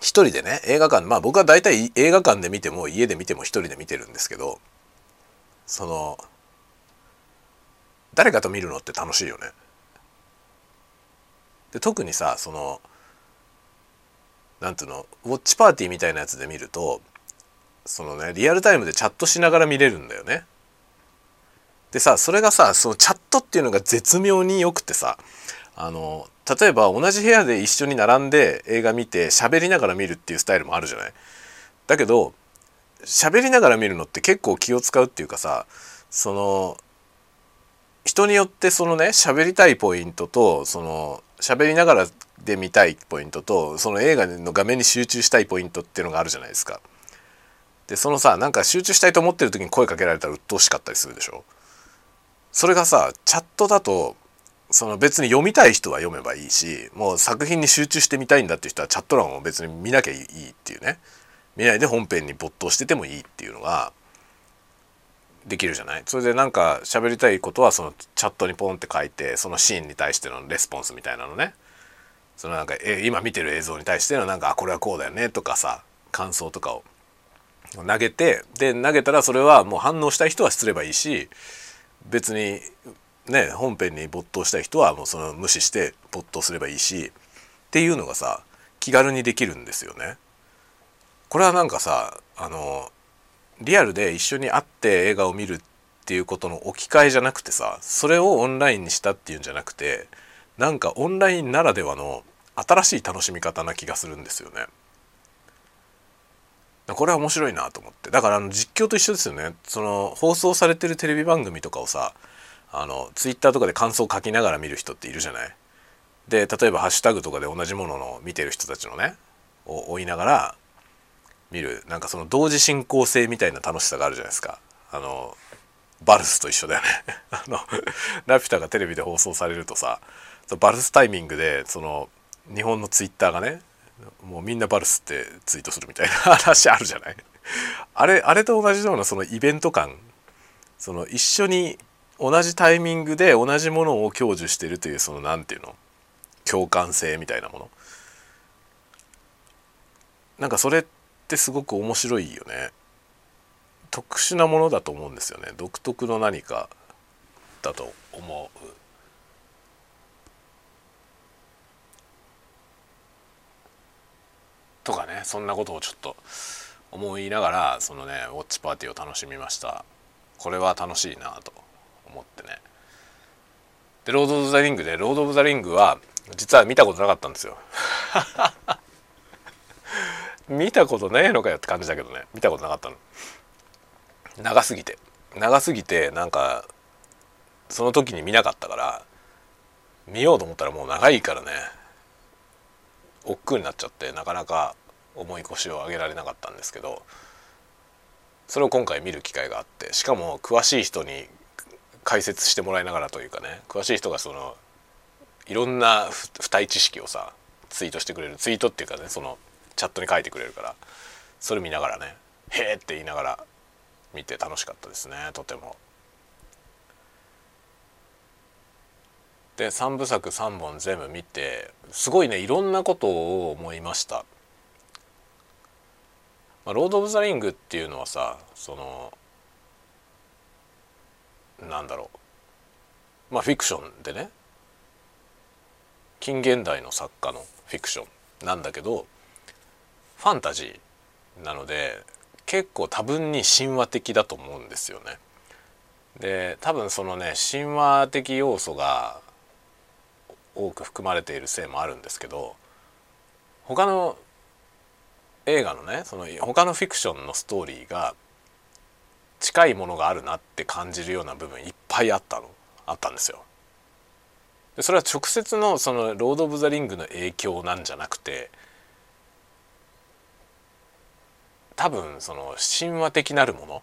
[0.00, 4.60] 一人でね映画館まあ僕は大体映画館で見ても家で見ても一人で見てるんですけど
[5.66, 6.18] その
[8.14, 9.50] 誰かと見るのって楽しいよね。
[11.72, 12.80] で特にさその
[14.60, 17.02] なんていうのウォッチパーティーみたいなやつで見ると
[17.84, 20.44] そのねリアルタイムでチャットしながら見れるんだよね。
[21.92, 25.18] でさそれがさそのチャットっていうのが絶妙によくてさ
[25.76, 26.26] あの
[26.58, 31.12] 例えば同じ部屋で一緒に並んで映画見て喋りながら見るっていうスタイルもあるじゃない。
[31.86, 32.32] だけど
[33.04, 35.66] 喋りながら見るのって結構気を使うっていうかさ
[36.10, 36.76] その
[38.04, 42.06] 人によってそのね喋りたいポイントとその喋りながら
[42.42, 46.80] で見たいポイントとその映画の画面に集中したいポイントっていうのがあるじゃないですか。
[47.86, 51.44] でそのさなんか集中したいと思ってる時に声かけられたら鬱陶しかったりするでしょ。
[52.50, 54.16] それがさチャットだと
[54.70, 60.98] その別に読みたい人は読めばいいしもう作品に集中してみたいんだっていう人はチャット欄を別に見なきゃいいっていうね。
[61.56, 63.92] 見ないで本編に没頭しててもいいっていうのが
[65.46, 66.02] できるじゃない？
[66.04, 71.54] それでなんか喋りたいことはそのチャットにポンって書いてそのシーンに対してのレスポンスみたいなのね。
[72.36, 76.82] そのなんかえ今見てる映像に対してのなんかこれはこうだよねとかさ感想とかを。
[77.74, 81.28] 投げてで投げたらそれはもう反応したい人はすればいいし
[82.08, 82.60] 別に
[83.28, 88.42] ね本編に没頭したい人はもうその無視して没頭すればいいしっていうのがさ
[88.80, 90.16] 気軽にできるんですよね。
[91.28, 92.90] これはなんかさあの
[93.60, 95.60] リアルで一緒に会って映画を見るっ
[96.04, 100.06] ていうことの置き換えじゃなくてさそれをオンラインにしたっていうんじゃなくて
[100.56, 102.22] なんかオンラインならではの
[102.54, 104.66] 新しい楽しみ方な気がするんですよね。
[106.94, 112.14] これは面白いなと思ってだからあの実況と一緒ですよねその放送されてるテレビ番組とかをさ
[112.78, 115.54] あのツイッターとかで感想を書きながら見る人っているじゃない？
[116.28, 119.14] で例えばハッシュタグとかで同じものの見てる人たちのね
[119.64, 120.54] を追いながら
[121.50, 121.84] 見る。
[121.88, 124.58] なんかその同時進行性みたいな楽しさがあるじゃないですか。
[124.92, 125.36] あの
[126.04, 126.88] バルスと一緒だよね。
[127.30, 127.58] あの
[128.26, 130.00] ラピュタがテレビで放送されるとさ
[130.60, 132.08] バルスタイミングでその
[132.54, 133.62] 日本のツイッターがね
[134.22, 137.16] もうみんなバルスってツイートするみたいな 話あるじゃない？
[137.94, 139.96] あれあれと同じようなそのイベント感
[140.78, 141.78] その一緒に
[142.18, 145.76] 同じタイミングで同じものを享受してるというその何て言うの？
[146.44, 147.70] 共感性みたいなもの。
[150.38, 150.84] なんかそれっ
[151.28, 152.70] てすごく面白いよね。
[153.90, 155.52] 特殊なものだと思うんですよね。
[155.56, 156.68] 独特の何か
[157.62, 158.58] だと思う。
[164.84, 166.16] とかねそんなことをちょっと
[166.92, 169.84] 思いながらそのねウォッチパーティーを楽しみました。
[170.38, 171.65] これは楽しいなと。
[172.06, 172.58] 思ってね。
[174.04, 175.98] でロード・オブ・ザ・リングでロード・オブ・ザ・リングは
[176.36, 177.56] 実は見たことなかったんですよ。
[180.48, 182.24] 見たことねえのかよって感じだけどね。
[182.34, 182.96] 見たことなかったの。
[184.38, 184.98] 長すぎて。
[185.34, 186.64] 長すぎてなんか
[187.68, 189.02] その時に見なかったから
[190.06, 191.50] 見ようと思ったらもう長いからね。
[193.26, 194.74] 億劫になっちゃってなかなか
[195.14, 197.02] 重い腰を上げられなかったんですけど
[198.46, 201.26] それを今回見る機会があってしかも詳しい人に
[202.06, 204.56] 解説してもらいながらというかね詳しい人がその
[205.48, 206.08] いろんな
[206.40, 207.32] 付帯知識をさ
[207.68, 209.38] ツイートしてくれるツイートっていうかねその
[209.74, 210.76] チャットに書いてくれるから
[211.40, 212.14] それ見ながらね
[212.50, 213.44] 「へえ」って言いながら
[214.14, 215.76] 見て楽しかったですねとても。
[219.56, 224.24] で3部作3本全部見てすごいねいろんなことを思いました。
[226.64, 229.12] まあ、ロード・オブ・ザ・リングっていうのはさその
[231.60, 232.10] なんだろ
[233.30, 233.34] う。
[233.34, 234.30] まあフィクションでね。
[236.20, 238.46] 近現代の作家のフィクション。
[238.46, 239.06] なんだけど
[240.16, 242.02] ファンタジーなので
[242.44, 245.18] 結構多分に神話的だと思うんですよね。
[246.18, 249.20] で多分そのね神話的要素が
[250.54, 252.56] 多く含まれているせいもあるんですけど
[253.64, 254.16] 他の
[255.44, 258.14] 映画のねその他のフィクションのストーリーが
[259.40, 262.50] 近いものがあるなって感じるような部分いっぱいあったの
[262.86, 263.42] あったんですよ。
[264.76, 268.50] でそれは直接のその「ロード・オブ・ザ・リング」の影響なんじゃなくて
[271.74, 273.82] 多分その神話的なるもの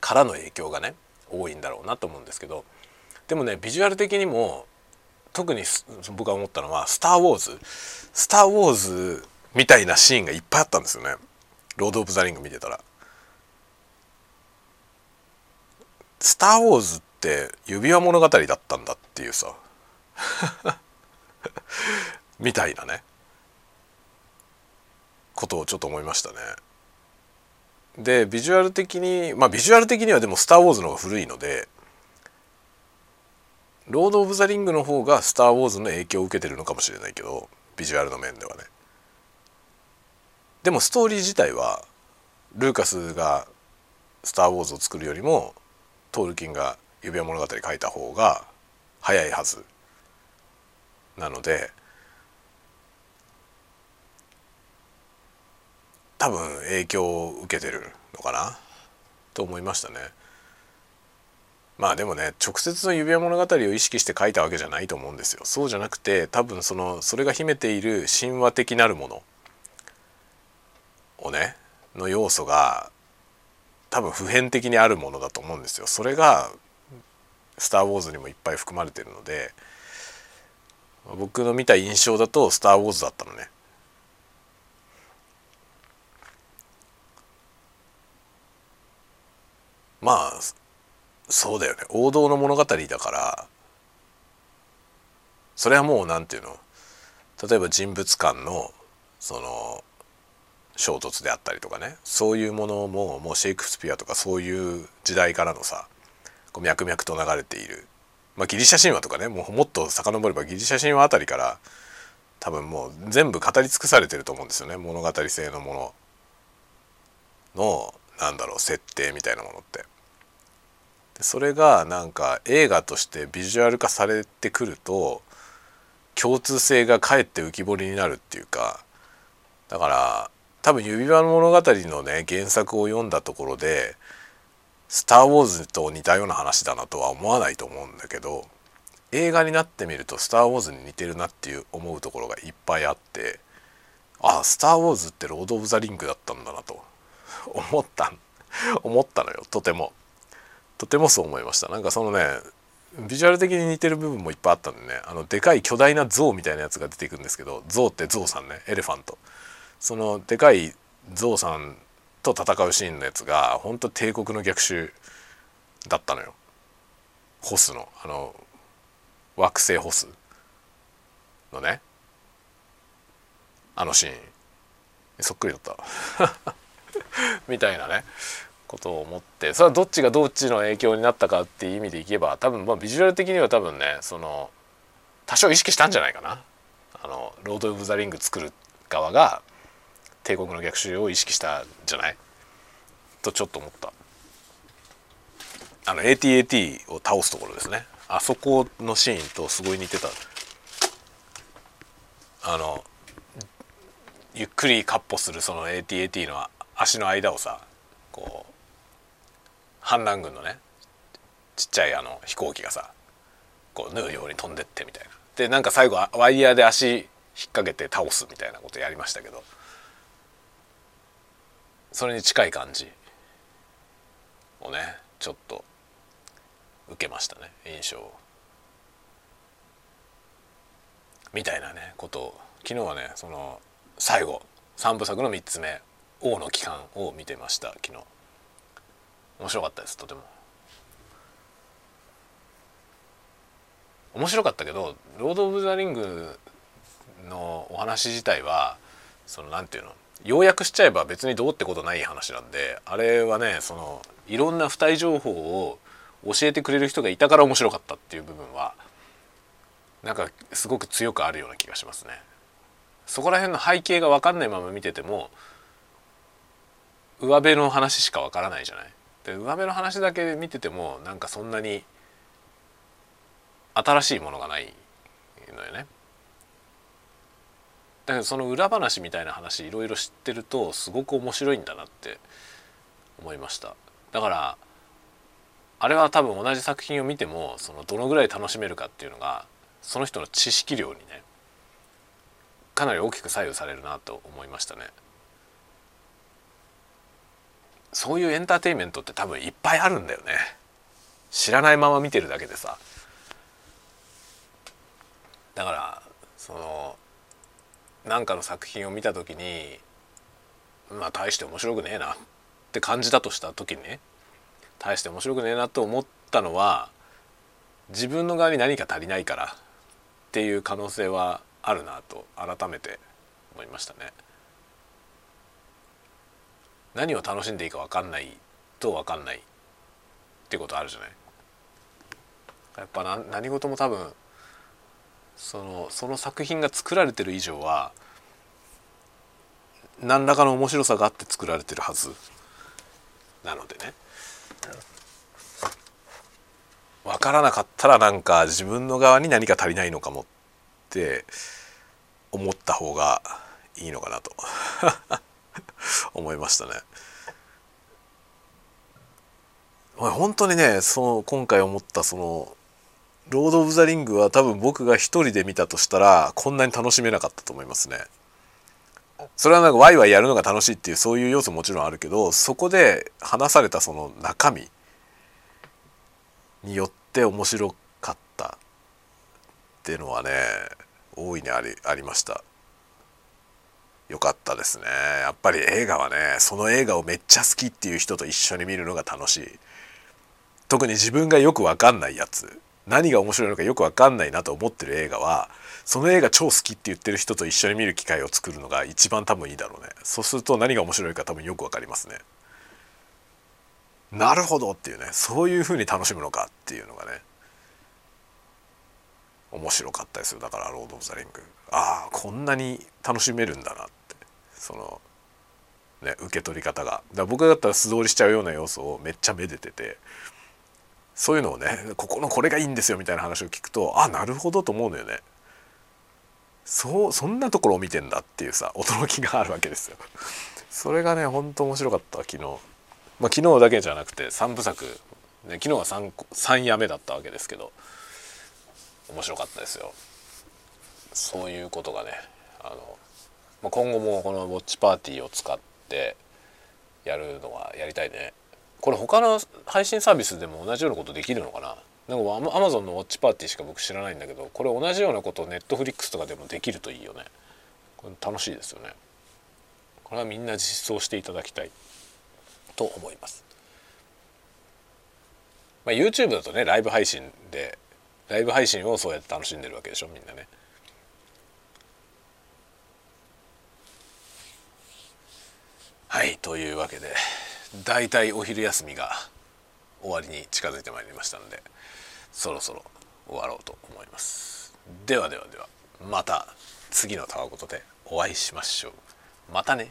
[0.00, 0.94] からの影響がね
[1.30, 2.64] 多いんだろうなと思うんですけど
[3.26, 4.66] でもねビジュアル的にも
[5.32, 5.64] 特に
[6.12, 7.58] 僕が思ったのは「スター・ウォーズ」
[8.14, 11.16] 「スター・ウォーズ」みたいなシーンがいっぱいあったんですよね
[11.76, 12.80] ロード・オブ・ザ・リング見てたら。
[16.22, 19.54] スター・ウォーズって指輪物語だったんだっていうさ
[22.38, 23.02] みたいなね
[25.34, 26.36] ことをちょっと思いましたね。
[27.98, 31.68] でビジュアル的にまあビジュアル的にはでも「スター・ウォーズ」の方が古いので
[33.88, 38.64] 「ロード・オブ・ザ・リング」の方が「スター・ウォーズ」の影響を受けてるのかもしれないけどビジュアルの面ではね。
[40.62, 41.84] でもストーリー自体は
[42.54, 43.48] ルーカスが
[44.22, 45.54] 「スター・ウォーズ」を作るよりも
[46.12, 48.44] トールキンが「指輪物語」書いた方が
[49.00, 49.64] 早いはず
[51.16, 51.72] なので
[56.18, 58.58] 多分影響を受けてるのかな
[59.34, 59.98] と思いましたね。
[61.78, 65.40] まあでもね直接の指輪物語を意識して書いたわけじゃないと思うんですよ。
[65.44, 69.22] そうじゃなくて多分そのそれが秘めている神話的なるもの
[71.18, 71.56] をね
[71.96, 72.92] の要素が
[73.92, 75.86] 多分普遍的にあるものだと思うんですよ。
[75.86, 76.50] それが
[77.58, 79.52] 「スター・ウォーズ」にもいっぱい含まれてるので
[81.18, 83.50] 僕の見た印象だと「スター・ウォーズ」だったのね。
[90.00, 90.40] まあ
[91.28, 93.46] そうだよね王道の物語だから
[95.54, 96.58] それはもう何て言うの？
[97.46, 98.72] 例えば人物間の
[99.20, 99.84] その
[100.76, 101.96] 衝突であったりとかね。
[102.04, 105.86] そういうものももうシェイクスピアとかそういう時代からのさ
[106.52, 107.86] こう脈々と流れている、
[108.36, 111.58] まあ、ギリシャ神話とかねもうもっと遡ればギリシャ神話あたりから
[112.40, 114.76] 多分もう全部語り尽くされてると思うんですよね。
[114.76, 115.94] 物語性のも
[117.56, 119.84] ののなんだろう設定みたいなものって。
[121.14, 125.22] でそれがなんか映画としてビジュアル化されてくると
[126.14, 128.80] 共通性がかえって浮き彫りになるっていうか
[129.68, 130.30] だから
[130.62, 133.96] 多分指輪の物語のね原作を読んだところで
[134.88, 138.46] 「スター・ウォーズ」と似たような話だなとは思わないと思うんだけど
[139.10, 143.40] 映画になってみると「スター・ウォーズ」に似てるなっていう思うところがいっぱいあって
[144.20, 146.82] ああ「スター・ウォーズ」ってロード・オブ・ザ・リングだったんだなと
[147.46, 148.12] 思った
[148.82, 149.92] 思ったのよとても。
[150.82, 151.68] とてもそう思いました。
[151.68, 152.26] なんかそのね
[152.98, 159.16] ビジュアル的に似てる部分もいっぱいあったんでねあのでかい巨大な象みたいなやつが出てくるんですけど象って象さんねエレファント。
[159.82, 160.72] そのでかい
[161.12, 161.76] ゾウさん
[162.22, 164.92] と戦うシーンのやつが本当帝国の逆襲
[165.88, 166.34] だったのよ。
[167.40, 168.32] ホスのあの
[169.36, 170.06] 惑星ホス
[171.52, 171.80] のね。
[173.74, 174.14] あのシーン。
[175.18, 176.54] そっくりだった。
[177.48, 178.04] みたいなね。
[178.68, 179.52] ことを思って。
[179.52, 184.48] それはどっちがどっちの影響になったかっていう意味でいけば多分まあビジュアル的には多分ねその
[185.26, 186.40] 多少意識したんじゃないかな。
[187.02, 188.52] あのロード・オブ・ザ・リング作る
[188.88, 189.42] 側が
[190.24, 192.16] 帝国の逆襲を意識したじゃない？
[193.22, 193.92] とちょっと思った。
[195.84, 197.84] あの ATAT を倒すところですね。
[198.08, 200.08] あそこのシーンとすごい似てた。
[202.44, 202.84] あの
[204.34, 206.46] ゆっくりカッ歩するその ATAT の
[206.76, 207.60] 足の間をさ
[208.12, 208.52] こう
[209.80, 210.58] 反乱軍のね
[211.56, 212.92] ちっちゃいあの飛行機がさ
[213.74, 215.10] こう縫うように飛んでってみたいな。
[215.36, 217.04] でなんか最後ワイヤーで足引っ
[217.52, 219.42] 掛けて倒すみたいなことやりましたけど。
[221.92, 222.90] それに近い感じ
[224.60, 225.64] をねちょっと
[226.88, 228.12] 受けましたね印象
[231.32, 233.60] みたいなねことを昨日はねその
[233.98, 234.42] 最後
[234.76, 235.80] 3部作の3つ目
[236.20, 238.04] 「王の帰還」を見てました昨日。
[239.38, 240.22] 面白かったですとても。
[244.14, 246.38] 面白かったけど「ロード・オブ・ザ・リング」
[247.28, 248.76] のお話自体は
[249.26, 249.92] そのなんていうの
[250.24, 255.78] 要約しちゃえば別にどうってことない話なんであれはねそのいろんな付帯情報を
[256.24, 258.74] 教えてくれる人がいたから面白かったっていう部分は
[260.02, 262.20] なんかすごく強くあるような気がしますね。
[263.06, 265.30] そこら辺の背景が分かんないまま見てても
[267.20, 268.92] 上辺の話しか分からないじゃない。
[269.24, 271.84] で上辺の話だけ見ててもなんかそんなに
[273.74, 274.72] 新しいものがない
[275.54, 275.86] のよね。
[278.06, 282.18] だけどその裏話みたいな話いろいろ知ってるとすごく面白いんだなって
[283.20, 283.74] 思いました。
[284.10, 284.56] だから
[285.78, 289.46] あれは多分同じ作品を見てもそのどのぐらい楽しめるかっていうのが
[289.82, 291.22] その人の知識量にね
[292.74, 294.82] かなり大きく左右されるなと思いましたね。
[297.92, 300.32] そういうエンターテインメントって多分いっぱいあるんだよね。
[301.30, 302.78] 知らないまま見てるだけでさ。
[305.54, 306.02] だから
[306.38, 306.96] その
[308.04, 309.78] 何かの作品を見た時に
[310.90, 312.16] まあ大して面白くねえなっ
[312.72, 314.00] て感じたとした時にね
[314.78, 316.90] 大して面白くねえなと思ったのは
[317.90, 319.48] 自分の側に何か足りないからっ
[320.32, 322.98] ていう可能性はあるなと改めて
[323.54, 324.12] 思いましたね。
[326.94, 328.36] 何を楽しんでいいか分かんない
[328.80, 329.40] と分かんないっ
[330.50, 331.10] てことあるじゃない
[332.76, 334.12] やっぱな何事も多分
[335.36, 337.92] そのその作品が作られてる以上は
[340.02, 342.12] 何らかの面白さがあって作られてるはず。
[343.44, 343.92] なのでね。
[347.04, 350.24] 分からなかったらなんか自分の側に何か足りないのかもっ
[350.90, 351.24] て
[352.30, 353.22] 思った方が
[353.76, 354.32] いいのかなと。
[356.14, 356.72] 思いましたね。
[359.96, 362.56] 本当にねその今回思ったその
[363.32, 367.98] 「ロード・オブ・ザ・リング」は多分僕が一人で見たとしたらこんなに楽しめなかったと思いますね。
[369.36, 374.68] それはなんかワイワイやるのが楽しいっていうそういう要素もちろんあるけどそこで話されたその中身
[376.64, 378.50] によって面白かったっ
[379.84, 380.30] ていうのはね
[381.16, 382.44] 大いにありありました。
[384.10, 384.84] 良かったですね
[385.22, 389.58] やっぱり映画はねその映画をめっちゃ好きっていう人と一緒に見るのが楽しい
[390.68, 395.48] 特に自分がよく分かんないやつ何が面白いのかよく分かんないなと思ってる映画は
[395.84, 399.90] その映画超好きって言ってる人と一緒に見る機会を作るのが一番多分いいだろうね。
[400.02, 402.18] そうすると何が面白いか多分よく分かりますね。
[404.10, 405.08] なるほどっていうね。
[405.12, 407.22] そういう風に楽しむのかっていうのがね
[409.50, 410.40] 面白かったですよ。
[410.40, 414.16] だから「ロード・オブ・ザ・リング」ああこんなに楽しめるんだなって。
[414.54, 415.00] その
[416.02, 417.02] ね受け取り方が。
[417.14, 419.98] だ僕だったら素通りしちゃうような要素をめっちゃめでてて
[421.22, 425.20] そういうのをねここのこれがいいんですよみたいな話を聞くとあなるほどと思うのよね。
[426.64, 429.96] そうそんなところを見てんだっていうさ驚きがあるわけですよ。
[430.68, 432.42] それがねほんと面白かった昨日。
[432.42, 432.58] まあ
[433.32, 434.84] 昨日だけじゃなくて3部作、
[435.46, 437.70] ね、昨日は 3, 3夜目だったわけですけど
[439.08, 439.92] 面白かったですよ。
[441.12, 442.10] そういうことがね
[442.58, 442.98] あの、
[443.62, 445.56] まあ、今後もこのウォッチパーティーを使っ
[445.88, 446.16] て
[447.04, 448.32] やるのはやりたいね。
[448.82, 451.76] これ他の配信サービスでも同じようなことできるのかな？
[452.08, 457.22] なんかアマゾンのウォッチパーティーしか僕知らないんだけどこれ同じようなことネットフリックスとかでもできるといいよね。
[457.96, 458.92] これ楽しいですよね。
[460.02, 461.70] これはみんな実装していただきたい。
[462.74, 463.44] と思います、
[465.84, 467.78] まあ、YouTube だとねライブ配信で
[468.28, 470.48] ライブ配信をそうやって楽しんでるわけでしょみんなね。
[476.08, 477.14] はいというわけで。
[477.74, 479.10] 大体お昼休みが
[480.02, 481.62] 終わりに近づいてまいりましたので
[482.30, 482.84] そろそろ
[483.26, 484.74] 終わろうと思います。
[485.06, 485.66] ではではでは
[486.10, 486.48] また
[486.90, 488.92] 次のたわごとでお会いしましょう。
[489.52, 489.88] またね。